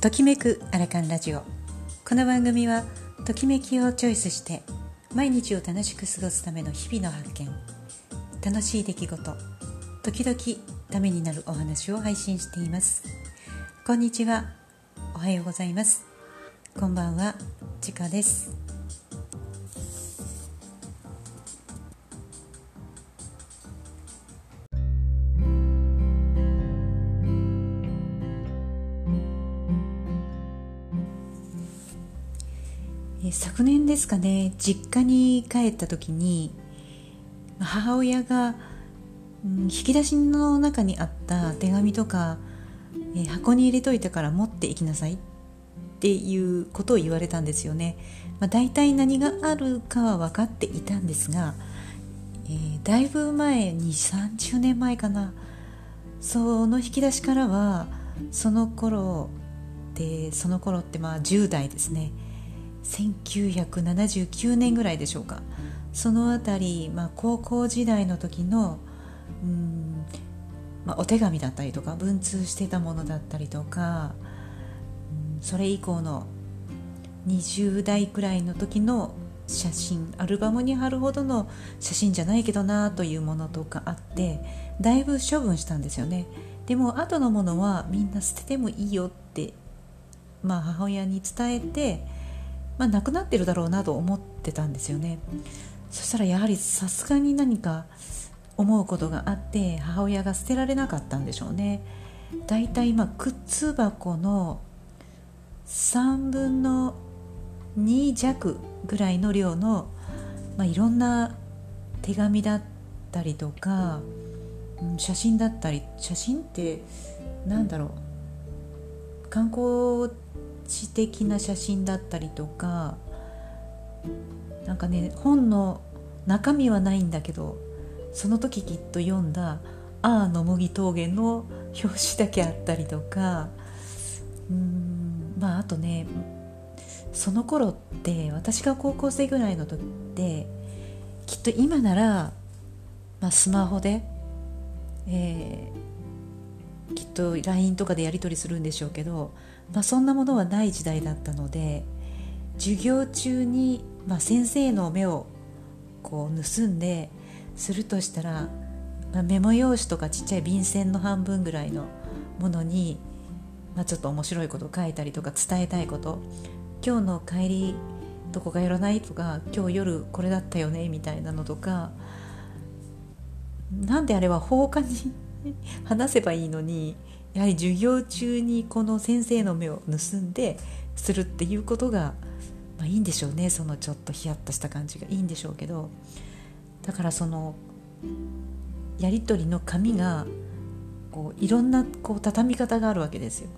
[0.00, 1.42] ときめくアラカンラジオ。
[2.08, 2.84] この番組は
[3.26, 4.62] ときめきをチョイスして
[5.14, 7.50] 毎日を楽しく過ごすための日々の発見。
[8.42, 9.36] 楽しい出来事。
[10.02, 13.02] 時々ためになるお話を配信しています。
[13.86, 14.46] こんにちは。
[15.14, 16.02] おはようございます。
[16.78, 17.34] こんばんは。
[17.82, 18.59] ちかです。
[33.40, 36.50] 昨年ですかね実家に帰った時に
[37.58, 38.54] 母親が、
[39.46, 42.36] うん、引き出しの中にあった手紙とか、
[43.16, 45.18] え箱に入れといたから持っていきなさいっ
[46.00, 47.96] ていうことを言われたんですよね、
[48.40, 51.54] まあ、大体何があるかは分かっていたんですが、
[52.44, 55.32] えー、だいぶ前に30年前かな。
[56.20, 57.86] その引き出しからは
[58.32, 59.30] その頃
[59.94, 62.12] でその頃ってまあ10代ですね。
[62.84, 65.42] 1979年ぐらいでしょうか。
[65.92, 68.78] その辺り、まあ、高校時代の時の
[69.42, 70.04] うん、
[70.84, 74.12] まあ、お手紙だったりとか文通してたものだったりとか、
[75.40, 76.26] それ以降の
[77.26, 79.14] 20代くらいの時の
[79.46, 81.50] 写真アルバムに貼るほどの
[81.80, 84.40] 写真じゃないけどなというものとかあって
[84.80, 86.26] だいぶ処分したんですよね。
[86.66, 89.54] でも後のものはみんな捨ててもいいよって、
[90.42, 92.06] まあ、母親に伝えて
[92.80, 95.18] まあ、なくなってるだろうなと思ってたんですよね。
[95.90, 97.84] そしたらやはりさすがに何か
[98.56, 101.82] 思うことがあって母親が捨てられなかったんでしょうね。
[102.46, 104.60] だいたい今靴箱の
[105.66, 106.94] 3分の
[107.78, 108.56] 2弱
[108.86, 109.90] ぐらいの量の、
[110.56, 111.36] まあ、いろんな
[112.00, 112.62] 手紙だっ
[113.12, 114.00] たりとか、
[114.80, 116.80] うん、写真だったり写真って
[117.46, 117.90] なんだろ
[119.26, 119.28] う。
[119.28, 120.10] 観光
[120.70, 122.96] 知的な写真だったりとか
[124.64, 125.80] なんかね本の
[126.26, 127.58] 中身はないんだけど
[128.12, 129.60] その時きっと読んだ
[130.02, 131.44] 「あーの麦峠」の
[131.74, 133.48] 表紙だけあったりとか
[134.48, 136.06] うんまああとね
[137.12, 140.46] その頃って私が高校生ぐらいの時って
[141.26, 142.32] きっと今なら、
[143.20, 144.02] まあ、スマホで、
[145.08, 149.32] えー、きっと LINE とかでやり取りするんでしょうけど
[149.72, 151.84] まあ、そんなものはない時代だったので
[152.58, 155.26] 授業中に、まあ、先生の目を
[156.02, 157.10] こう盗んで
[157.56, 158.48] するとしたら、
[159.12, 161.84] まあ、メモ用紙とかちっちゃい便箋の半分ぐらいの
[162.38, 162.98] ものに、
[163.76, 166.20] まあ、ちょっと面白いこと書いたりとか伝えたいこと
[166.84, 167.74] 今日の帰り
[168.32, 171.90] どこか寄らないとか今日夜これだったよねみたいなのとか
[173.72, 174.88] なんであれは放課に
[175.84, 176.96] 話せばいいのに
[177.34, 180.58] やはり授業中にこの先生の目を盗んで
[180.96, 182.14] するっていうことが、
[182.78, 185.90] まあ、いいんでしょうねそのちょっとヒヤッとした感じがいいんでしょうけど
[186.82, 187.54] だからその
[188.98, 190.26] やり取りの紙が
[191.10, 193.48] こういろんなこう畳み方があるわけですよ。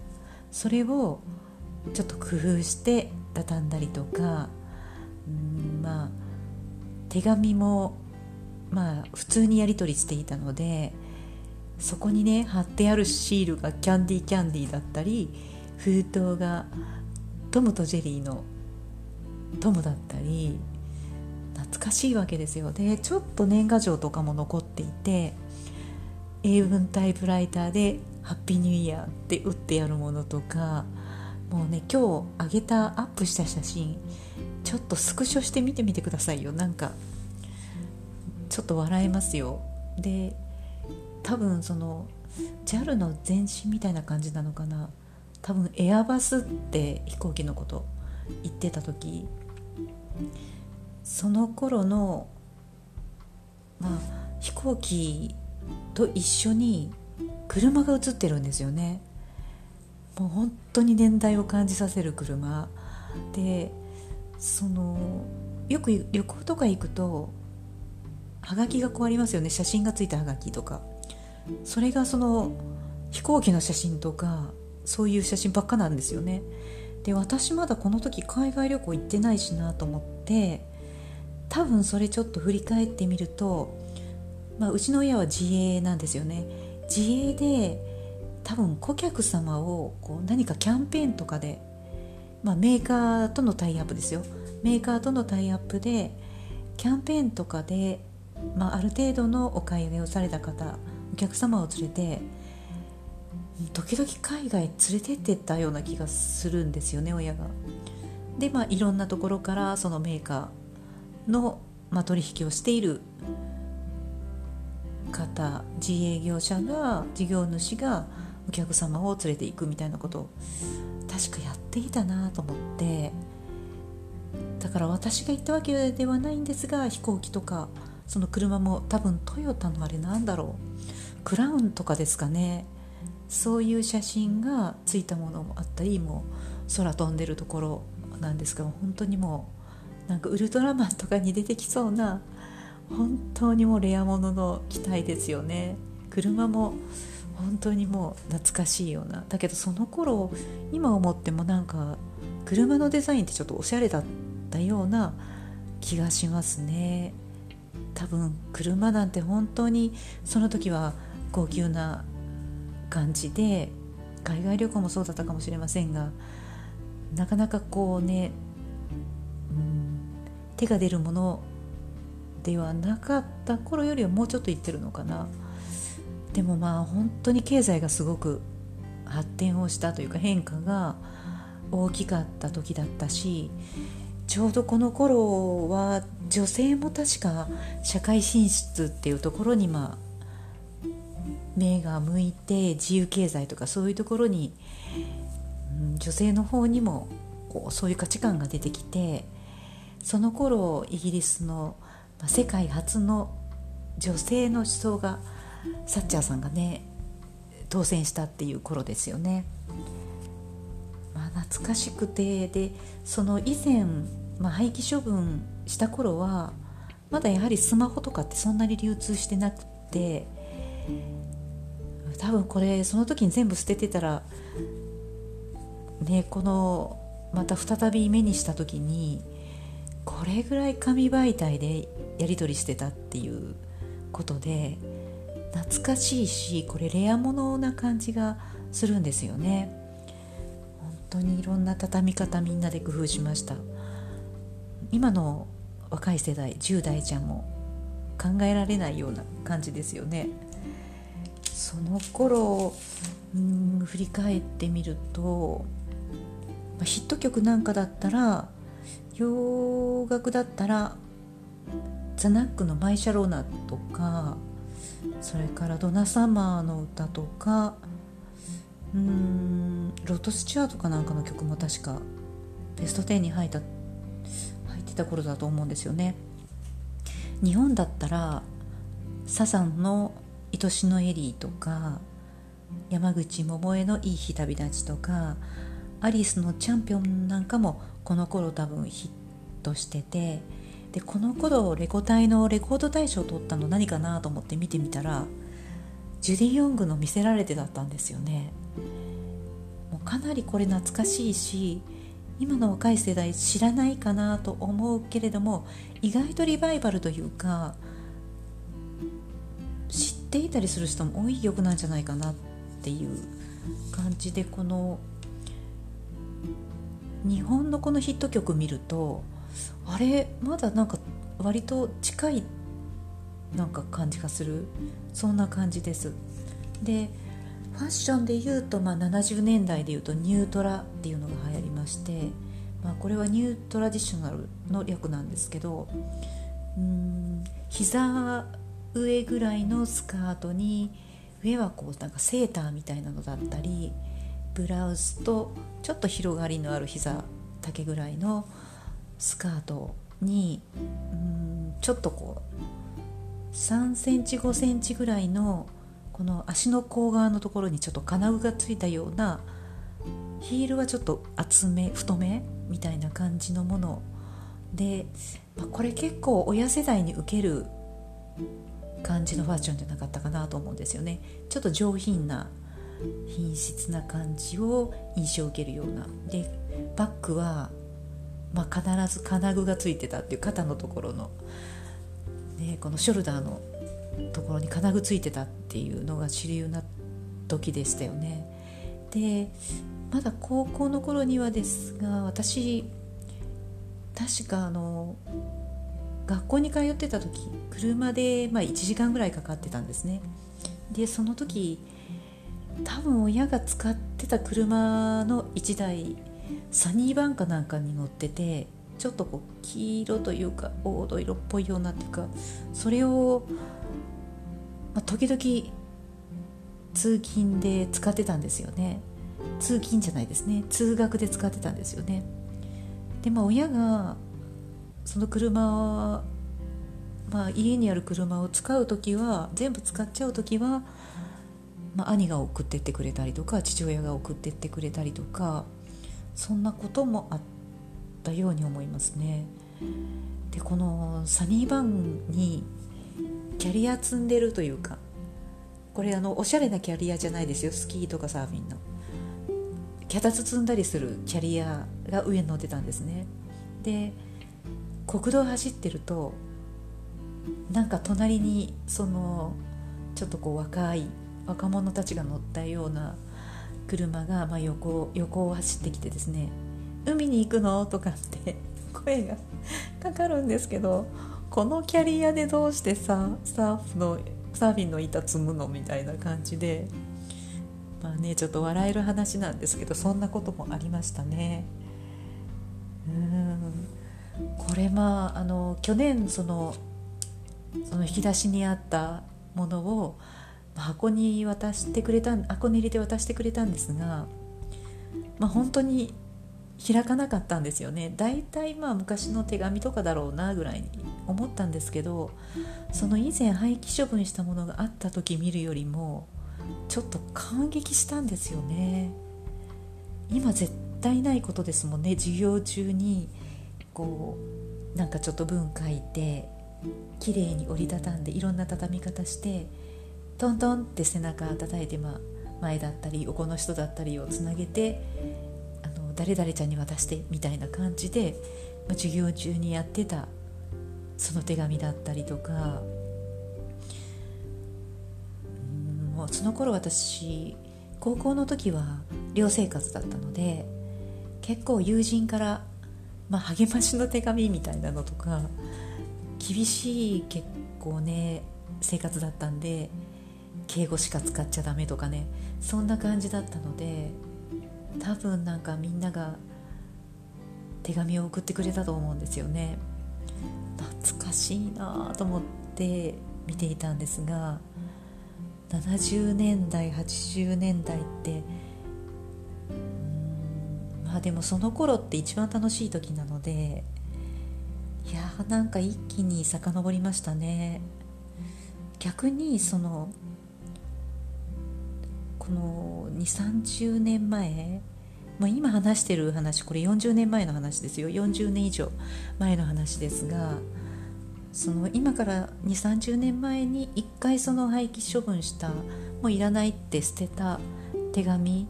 [0.50, 1.20] それを
[1.94, 4.48] ちょっと工夫して畳んだりとか
[5.26, 6.08] うんまあ
[7.08, 7.96] 手紙も
[8.70, 10.92] まあ普通にやり取りしていたので
[11.82, 15.28] そこにね貼ってあるシールがキャンディーキャンディーだったり
[15.78, 16.64] 封筒が
[17.50, 18.44] トムとジェリーの
[19.58, 20.58] トムだったり
[21.56, 22.70] 懐かしいわけですよ。
[22.70, 25.34] でちょっと年賀状とかも残っていて
[26.44, 30.84] 英文タイプライターで「ハッピーニューイヤー」って打ってやるものとか
[31.50, 33.96] もうね今日あげたアップした写真
[34.62, 36.52] ちょっとスクショして見てみてくださいよ。
[36.52, 36.92] なんか
[38.48, 39.60] ちょっと笑えますよ。
[39.98, 40.36] で
[41.22, 42.06] 多分その
[42.64, 44.90] JAL の前身みたいな感じなのかな。
[45.42, 47.84] 多分エアバスって飛行機のこと
[48.42, 49.26] 言ってた時。
[51.02, 52.28] その頃の
[53.80, 53.98] まあ
[54.40, 55.34] 飛行機
[55.94, 56.92] と一緒に
[57.48, 59.00] 車が映ってるんですよね。
[60.18, 62.68] もう本当に年代を感じさせる車。
[63.32, 63.70] で
[64.38, 65.24] その
[65.68, 67.30] よく旅行とか行くと
[68.40, 69.50] はがきがこうありますよね。
[69.50, 70.80] 写真がついたはがきとか。
[71.64, 72.52] それがその
[73.10, 74.50] 飛行機の写真とか
[74.84, 76.42] そういう写真ばっかなんですよね。
[77.04, 80.64] で私まだこの時海外旅行行ってないしなと思って
[81.48, 83.76] 多分それちょっと振り返ってみると、
[84.58, 86.46] まあ、うちの親は自営なんですよね。
[86.84, 87.92] 自営で
[88.44, 91.60] 多分顧客様をこう何かキャンペーンとかで、
[92.42, 94.22] まあ、メーカーとのタイアップですよ。
[94.62, 96.16] メーカーとのタイアップで
[96.76, 98.04] キャンペーンとかで、
[98.56, 100.78] まあ、ある程度のお買い上げをされた方
[101.12, 102.20] お客様を連れて
[103.72, 107.46] 時々海外連れてってったような気がするんですよね親が。
[108.38, 111.60] でまあいろんなところからそのメーカーの、
[111.90, 113.02] まあ、取引をしている
[115.12, 118.06] 方自営業者が事業主が
[118.48, 120.30] お客様を連れていくみたいなことを
[121.10, 123.12] 確かやっていたなと思って
[124.58, 127.68] だから私が行ったわけではないんですが飛行機とか
[128.06, 130.71] その車も多分トヨタのあれなんだろう
[131.24, 132.66] クラウンとかですかね。
[133.28, 136.24] そういう写真がついたものもあったりも
[136.68, 137.82] う空飛んでるところ
[138.20, 139.48] なんですが本当にも
[140.06, 142.20] うなんかウルトラマンとかに出てきそうな
[142.90, 145.76] 本当にもうレアものの機体ですよね。
[146.10, 146.74] 車も
[147.36, 149.24] 本当にもう懐かしいような。
[149.28, 150.30] だけどその頃
[150.72, 151.96] 今思ってもなんか
[152.44, 154.04] 車のデザインってちょっとおしゃれだっ
[154.50, 155.14] たような
[155.80, 157.14] 気がしますね。
[157.94, 159.94] 多分車なんて本当に
[160.24, 160.92] その時は
[161.32, 162.04] 高級な
[162.90, 163.70] 感じで
[164.22, 166.10] 海外旅行もそうだったかもしれませんが
[167.16, 168.30] なかなかこうね、
[169.50, 169.98] うん、
[170.56, 171.42] 手が出るもの
[172.42, 175.28] ではなかった頃よりはもうちょっといってるのかな。
[176.32, 178.40] でもまあ本当に経済がすごく
[179.04, 180.96] 発展をしたというか変化が
[181.70, 183.50] 大きかった時だったし
[184.26, 187.48] ちょうどこの頃は女性も確か
[187.82, 190.01] 社会進出っていうところにまあ
[191.56, 194.54] 目が向いて自由経済とかそういうところに、
[195.80, 197.08] うん、女性の方にも
[197.48, 199.24] こうそういう価値観が出てきて
[200.02, 201.76] その頃イギリスの
[202.26, 203.34] 世界初の
[203.98, 205.18] 女性の思想が
[205.86, 206.82] サッチャーさんがね
[207.68, 209.44] 当選したっていう頃ですよね。
[211.14, 212.72] まあ、懐かしくてで
[213.04, 213.84] その以前、
[214.38, 216.52] まあ、廃棄処分した頃は
[217.10, 220.26] まだやはりスマホとかってそんなに流通してなくて
[222.18, 224.22] 多分これその時に全部捨ててたら
[226.02, 226.98] ねこの
[227.32, 229.22] また再び目にした時に
[230.04, 231.88] これぐらい紙媒体で
[232.18, 233.54] やり取りしてたっていう
[234.10, 234.78] ことで
[235.54, 238.38] 懐かしいしこれレアものな感じが
[238.72, 239.70] するんですよね。
[240.80, 243.54] 本当にいろんな畳み方みんなで工夫しました。
[244.90, 245.46] 今の
[245.90, 247.44] 若い世代10代ちゃんも
[248.18, 250.28] 考えられないような感じですよね。
[251.72, 252.74] その頃
[253.34, 255.64] うん振り返ってみると、
[256.76, 258.48] まあ、ヒット曲なんかだったら
[259.14, 260.96] 洋楽だったら
[262.16, 264.36] ザ・ナックの「マイ・シャローナ」とか
[265.22, 267.74] それからドナ・サマーの歌とか
[268.94, 272.00] うんロト・スチュアートかなんかの曲も確か
[272.76, 276.14] ベスト10に入った入ってた頃だと思うんですよね。
[277.42, 278.42] 日本だったら
[279.26, 280.12] サザンの
[280.52, 282.00] 「愛しのエリー」とか
[282.90, 285.36] 山口百恵の「いい日旅立ち」とか
[286.00, 289.10] アリスの「チャンピオン」なんかもこの頃多分ヒッ
[289.62, 290.42] トしてて
[290.92, 295.24] でこの頃レコ大のレコード大賞を取ったの何かなと思って見てみたら
[296.20, 298.52] ジュディ・ヨングの「見せられて」だったんですよね。
[299.90, 301.82] もうかなりこれ懐かしいし
[302.40, 305.66] 今の若い世代知らないかなと思うけれども
[306.00, 307.74] 意外とリバイバルというか
[310.32, 312.34] ていたりする人も多い曲なんじゃないかなっ
[312.82, 313.18] ていう
[313.92, 314.98] 感じでこの
[317.24, 319.22] 日本のこのヒット曲見ると
[319.86, 320.98] あれまだなんか
[321.38, 322.42] 割と近い
[323.54, 324.64] なんか感じがする。
[325.12, 326.12] そんな感じです。
[326.82, 327.10] で
[327.74, 332.30] ファッションでいうと、まあ、70年代でいうとニュートラっていうのが流行りまして、
[332.82, 335.88] まあ、これはニュートラディショナルの略なんですけど
[336.76, 338.46] うん膝
[338.94, 340.90] 上ぐらいのスカートに
[341.42, 343.92] 上はこうなんかセーターみたいなのだったり
[344.54, 347.24] ブラウスとちょっと広がりのある膝
[347.62, 348.46] 丈ぐらいの
[349.18, 352.42] スカートにうんちょっとこ
[353.50, 355.66] う3センチ5センチぐらいの
[356.12, 359.40] この足の甲側のところにちょっと金具がついたような
[360.40, 364.02] ヒールはちょっと厚め太めみたいな感じのもの
[364.74, 365.06] で、
[365.56, 367.66] まあ、これ結構親世代に受ける
[369.02, 371.20] 感じのファッションじゃなかったかなと思うんですよね。
[371.48, 372.48] ちょっと上品な
[373.26, 376.06] 品質な感じを印象を受けるような。
[376.30, 376.48] で
[376.96, 377.70] バッグは
[378.54, 381.30] まあ、必ず金具がついてたっていう肩のところの、
[382.58, 383.60] ね、このショルダーの
[384.32, 386.82] ところに金具ついてたっていうのが主流な
[387.48, 388.46] 時でしたよね。
[389.10, 389.50] で
[390.10, 392.84] まだ高校の頃にはですが私
[394.14, 395.16] 確かあの
[396.32, 400.22] 学校に通ってた時車で、まあ、1時間ぐらいかかってたんですね。
[400.90, 401.78] でその時
[402.84, 406.16] 多分親が使ってた車の1台
[406.70, 408.66] サニーバンかなんかに乗ってて
[408.98, 412.26] ちょっとこう黄色というか黄土色っぽいようなっていうか
[412.72, 413.46] それを、
[414.94, 415.70] まあ、時々
[416.94, 419.00] 通勤で使ってたんですよね。
[419.60, 420.64] 通勤じゃないですね。
[420.70, 422.22] 通学で使ってたんですよね。
[423.22, 424.16] でまあ親が
[425.04, 426.24] その車は、
[427.30, 430.82] まあ、家にある車を使う時は全部使っちゃう時は、
[431.96, 435.64] まあ、兄が送ってってくれたりとか父親が送ってってくれたりとか
[436.34, 437.40] そんなこともあっ
[438.22, 439.44] たように思いますね。
[440.50, 442.62] でこのサニーバンに
[443.58, 444.98] キャリア積んでるというか
[445.94, 447.72] これあのおしゃれなキャリアじゃないですよ。
[447.72, 448.76] スキーとかサーフィンの。
[450.08, 453.26] 脚立積んだりするキャリアが上に乗ってたんですね。
[453.82, 454.12] で
[455.12, 456.32] 国道走ってると
[457.70, 459.52] なんか隣にその
[460.14, 461.06] ちょっとこう若い
[461.46, 463.14] 若者たちが乗ったような
[463.88, 466.48] 車がま横横を走ってきてですね
[467.04, 468.56] 「海に行くの?」とかって
[468.94, 469.36] 声が
[470.00, 471.06] かかるんですけど
[471.50, 474.18] このキャリアでどうしてさサーフの
[474.54, 475.68] サーフィンの板積むの？
[475.68, 476.88] みたいな感じで
[478.02, 481.66] まあねちょっと笑える話なんですけどそんなこともありましたね。
[484.72, 486.74] これまああの去年その
[487.90, 489.22] その引き出しにあった
[489.54, 490.18] ものを
[490.74, 494.24] 箱に渡してくれた箱に入れて渡してくれたんですが、
[495.38, 496.14] まあ、本当に
[496.86, 498.14] 開かなかったんですよね。
[498.16, 500.88] 大体まあ昔の手紙とかだろうなぐらいに
[501.26, 502.30] 思ったんですけど
[502.92, 506.28] その以前廃棄処分したものがあった時見るよりも
[506.88, 509.10] ちょっと感激したんですよね。
[510.30, 512.14] 今絶対ないことですもんね。
[512.14, 513.28] 授業中に
[513.94, 514.38] こ
[514.94, 516.48] うなんかちょっと文書いて
[517.20, 519.66] 綺麗に折りたたんでいろんな畳み方して
[520.38, 522.20] トントンって背中叩いて、ま、
[522.60, 525.02] 前だったり横の人だったりをつなげて
[525.82, 528.34] あの誰々ちゃんに渡してみたいな感じで、
[528.88, 530.26] ま、授業中にやってた
[531.16, 532.82] その手紙だったりとか。
[532.96, 533.02] うん
[536.12, 537.56] もうその頃私
[537.98, 539.00] 高校の時は
[539.34, 540.64] 寮生活だったので
[541.40, 542.62] 結構友人から、
[543.32, 545.40] まあ、励ましの手紙みたいなのとか
[546.38, 547.46] 厳しい結
[547.80, 548.42] 構ね
[548.82, 549.88] 生活だったんで
[550.66, 552.26] 敬語しか使っちゃダメとかね
[552.60, 554.10] そんな感じだったので
[555.00, 556.36] 多分なんかみんなが
[557.82, 559.78] 手紙を送ってくれたと思うんですよね。
[560.76, 562.42] 懐かしいなと思っ
[562.76, 563.14] て
[563.46, 564.60] 見ていたんですが
[565.70, 568.42] 70年代80年代って
[571.12, 573.84] まあでもその頃って一番楽しい時なので
[575.04, 577.82] いやーなんか一気に遡りましたね。
[578.98, 580.10] 逆にその
[582.38, 584.80] この2 3 0年前、
[585.38, 588.08] まあ、今話してる話これ40年前の話ですよ。
[588.08, 588.90] 40年以上
[589.38, 590.54] 前の話ですが
[591.52, 597.60] その今から2 3 0年前に1回その廃棄処分したもういらないって捨てた
[598.12, 598.66] 手紙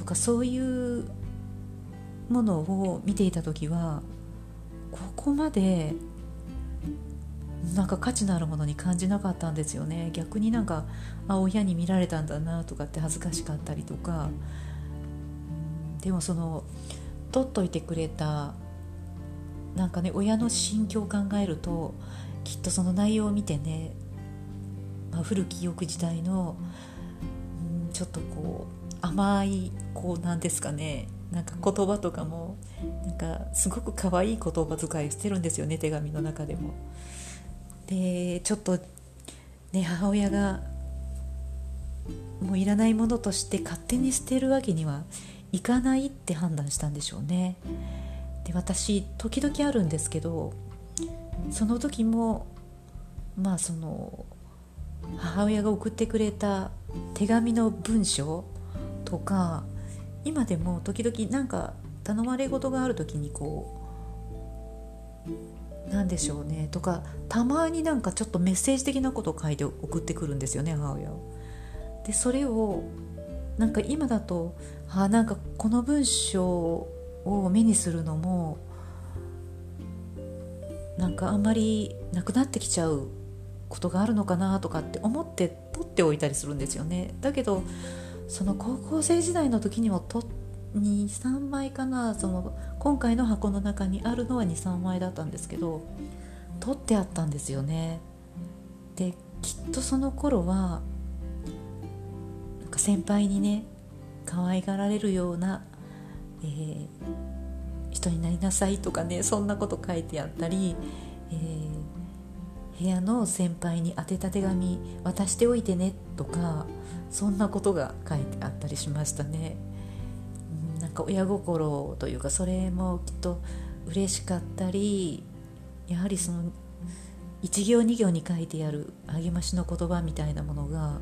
[0.00, 1.04] とかそういう
[2.30, 4.00] ものを見ていた時は
[4.90, 5.92] ここまで
[7.74, 10.08] なんか価値のあるものに感じなかったんですよね。
[10.14, 10.86] 逆になんか
[11.28, 14.30] あ親に見られたんだなとかって恥ずかしかったりとか。
[16.00, 16.64] でもその
[17.30, 18.54] 取っといてくれた
[19.76, 21.92] なんかね親の心境を考えると
[22.42, 23.92] きっとその内容を見てね、
[25.12, 26.56] まあ、古き良く時代の、
[27.92, 32.56] ちょっとこう甘いこうなんですかねなんか言葉とかも
[33.06, 36.70] なんかすごく可愛い言葉遣いしてるんですよね手紙の中でも。
[37.86, 38.78] でちょっと
[39.72, 40.60] ね母親が
[42.40, 45.02] もういらないものとして勝手に捨てるわけには
[45.52, 47.56] いかないって判断したんでしょうね。
[48.44, 50.52] で私時々あるんですけど
[51.50, 52.46] その時も
[53.36, 54.24] まあその
[55.18, 56.70] 母親が送ってくれた
[57.14, 58.44] 手紙の文章
[59.10, 59.64] とか
[60.24, 61.74] 今でも時々なんか
[62.04, 63.76] 頼まれ事がある時にこ
[65.26, 71.34] うなんでしょうねとかたまになんかちょっとメッセージ的なことを書いて送ってくるんですよね母親を。
[72.06, 72.84] でそれを
[73.58, 74.54] なんか今だと
[74.88, 76.86] あなんかこの文章
[77.24, 78.58] を目にするのも
[80.96, 83.08] なんかあんまりなくなってきちゃう
[83.68, 87.62] ことがあるのかなとかって思って取っておいたりするんですよねだけど
[88.30, 90.24] その高校生時代の時にも取
[90.76, 95.82] 23枚かなその今回の箱の中にあるのは23枚だったんですけど
[96.60, 97.98] 取ってあったんですよね。
[98.94, 100.80] できっとその頃は
[102.76, 103.64] 先輩にね
[104.26, 105.64] 可愛がられるような、
[106.42, 106.86] えー、
[107.90, 110.76] 人になりなさいとかねそんなこと書いてあったり、
[111.32, 111.99] えー、
[112.80, 116.66] 部屋の先輩に宛てた手紙渡しておいてねとか
[117.10, 119.56] そんなことが書いてあったりしましたね。
[120.80, 123.40] なんか親心というかそれもきっと
[123.86, 125.22] 嬉しかったり
[125.88, 126.44] やはりその
[127.42, 130.98] 1行2行に書いてある励ましの言葉みたいなものが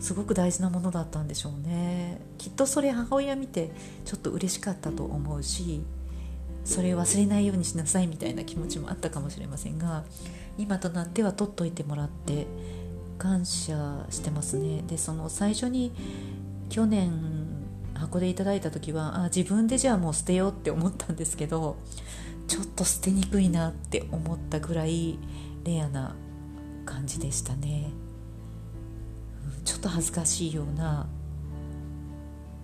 [0.00, 3.70] すごく大事なものだったんでしょうねきっとそれ母親見て
[4.04, 5.82] ちょっと嬉しかったと思うし
[6.64, 10.04] それを忘れないようにしなさいみたいな気持ちもあったかもしれませんが
[10.58, 12.46] 今となっては取っといてもらって
[13.18, 15.92] 感謝してますねでその最初に
[16.68, 17.12] 去年
[17.94, 21.76] 箱でいただいた時はあ自分でじゃあもう捨てようって思ったんですけど
[22.46, 25.18] ちょっと捨てにくいなって思ったぐらい
[25.64, 26.14] レアな
[26.84, 27.90] 感じでしたね。
[29.64, 31.08] ちょっと恥ずかしいような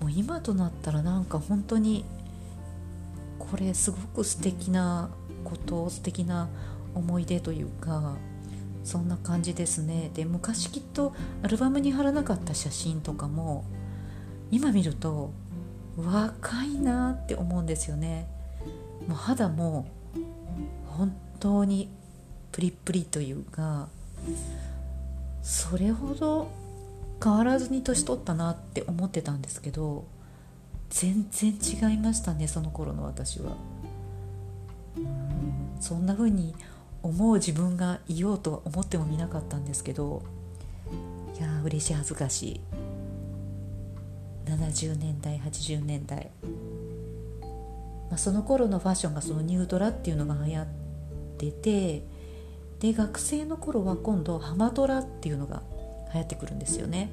[0.01, 2.05] もう今となったらなんか本当に
[3.39, 5.11] これすごく素敵な
[5.45, 6.49] こと素敵な
[6.95, 8.17] 思い出というか
[8.85, 10.11] そんな感じですね。
[10.13, 13.65] で昔きっとアルバムに貼らなかった写真とかも
[14.51, 15.33] 今見ると
[15.97, 18.27] 若いなって思うんですよね。
[19.07, 19.87] もう肌も
[20.87, 21.89] 本当に
[22.51, 23.89] プリップリというか
[25.43, 26.49] それほど
[27.23, 30.05] 変わらずに年取ったなって思ってたんですけど
[30.91, 33.57] 全然違いましたねその頃の私は。
[34.97, 36.55] うんそんな風に
[37.03, 40.23] 思う自分がいようとは思ってもみなかったんですけど
[41.37, 42.61] いや嬉しい恥ずかしい。
[44.47, 46.31] 70年代80年代、
[48.11, 50.67] まあ、その頃のファッションがそのニュートラっていうのが流行っ
[51.39, 52.03] てて
[52.81, 55.63] で学生の頃は今度ハマトラっていうのが
[56.13, 57.11] 流行ってくるんですよね。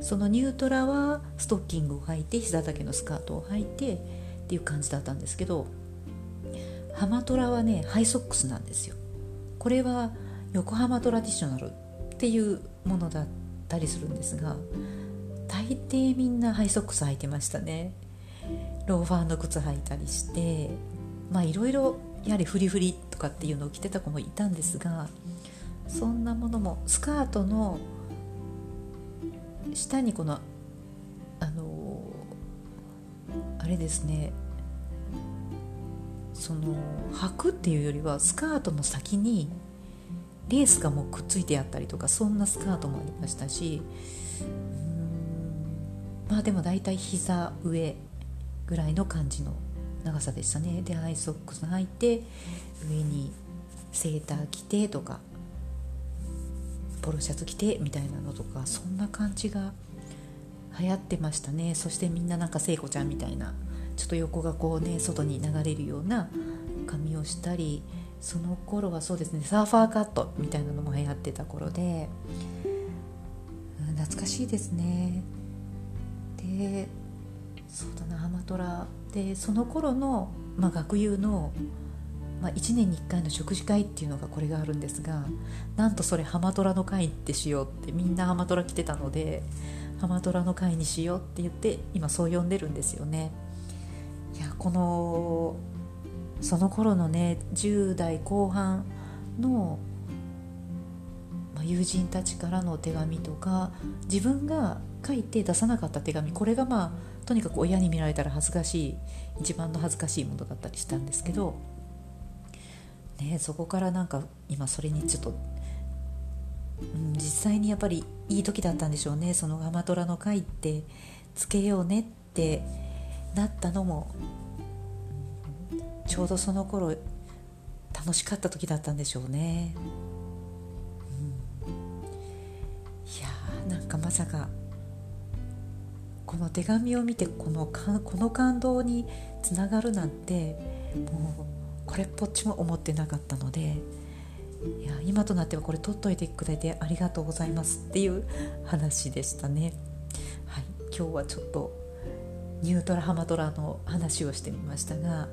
[0.00, 3.98] そのニュートラはストッキングを履いて膝丈のスカートを履いてっ
[4.48, 5.66] ていう感じだったんですけど
[6.94, 8.96] ハマトラはねハイソックスなんですよ。
[9.62, 10.10] これは
[10.52, 13.26] 横浜トラディショナルっていうものだっ
[13.68, 14.56] たりするんですが
[15.46, 17.92] 大抵みんなハイソックス履いてましたね。
[18.88, 20.70] ローファーの靴履いたりして
[21.30, 25.08] まあいろいろやはりフリフリとかっていうのを着てた子もいたんですが
[25.86, 27.78] そんなものもスカートの
[29.74, 30.40] 下にこの
[31.38, 32.02] あの
[33.60, 34.32] あれですね
[36.34, 36.74] その
[37.12, 39.50] 履くっていうよりはスカートの先に
[40.48, 43.82] レースがもうくっついてあったりとかそんなスカートもありましたし
[46.28, 47.94] まあでも大体膝上
[48.66, 49.54] ぐらいの感じの
[50.04, 50.82] 長さでしたね。
[50.82, 52.22] でハイソックス履いて
[52.88, 53.32] 上に
[53.92, 55.20] セーター着てとか
[57.02, 59.72] ポロシャツ着てみたいなのとかそんな感じが
[60.80, 61.74] 流行ってましたね。
[61.74, 63.52] そしてみんななんか聖子ちゃんみたいな
[63.96, 66.28] ちょっと横がこうね外に流れるような
[66.86, 67.82] 髪をしたり
[68.20, 72.08] その頃はそうですねサーファーカットみたいなのも流行ってた頃で、
[73.88, 75.22] うん、懐かしいですね
[76.36, 76.88] で
[77.68, 81.52] そうだなハマトラでその頃の、まあ、学友の
[82.42, 85.22] まあ、1年に1回の食事会っていうのがこれがあるんですが
[85.76, 89.44] なんとそれハマトラの会ってしようってみんなハマトラ来てたので
[90.00, 93.30] ハマトラの会にしようって言って今そう呼んでるんですよね。
[94.36, 95.56] いやこの
[96.40, 98.84] その頃のね10代後半
[99.38, 99.78] の、
[101.62, 103.70] 友人たちからの手紙とか
[104.04, 108.96] 自分が書いて出さなかった手紙これがまあとにかく親に見られたら恥ずかしい
[109.40, 111.54] 一番の恥ずかしいものだったりしたんですけど
[113.22, 115.34] ね、そこからなんか今それにちょっと、
[116.80, 119.34] うん、実際にやっぱりいい時だったんでしょうね。
[119.34, 120.82] そのアマトラの会って
[121.34, 122.64] つけようねって
[123.34, 124.10] なったのも、
[126.06, 126.94] ちょうどその頃
[127.92, 129.74] 楽しかった時だったんでしょうね。
[131.66, 131.74] うん、
[133.06, 134.48] いやーなんかまさか
[136.26, 139.06] この手紙を見てこのかこの感動に
[139.42, 140.56] つながるなんて
[141.12, 141.46] も
[141.84, 143.76] うこれっぽっちも思ってなかったので
[144.80, 148.24] いや今となってはこれ取っといてくれてありがとうございますっていう
[148.64, 149.74] 話でしたね。
[150.46, 150.64] はい、
[150.96, 151.81] 今日はちょっと
[152.62, 155.26] ニュートラハマトラの話をしてみましたが、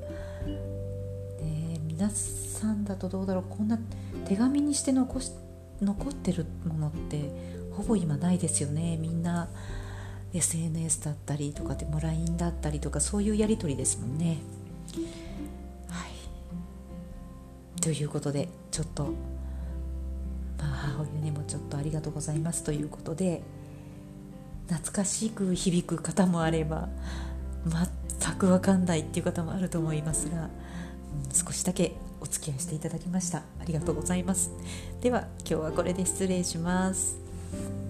[1.41, 3.79] ね、皆さんだとどうだろうこんな
[4.25, 5.31] 手紙にして残し
[5.81, 7.31] 残ってるものって
[7.71, 9.49] ほぼ今ないですよねみんな
[10.33, 14.37] SNS だったりとかでも LINE だったりとかそういうやり取りですもんね。
[15.87, 19.13] はいということでちょっと、
[20.59, 23.41] 母親にもちょっとありがとうございますということで
[24.69, 26.89] 懐かしく響く方もあれば
[27.65, 30.49] 全く分かんないっていう方もあると思いますが、うん、
[31.33, 33.39] 少しだけお付き合いしていただきました。
[33.39, 34.51] ありがとうございます。
[35.01, 37.88] では今日はこれで失礼します。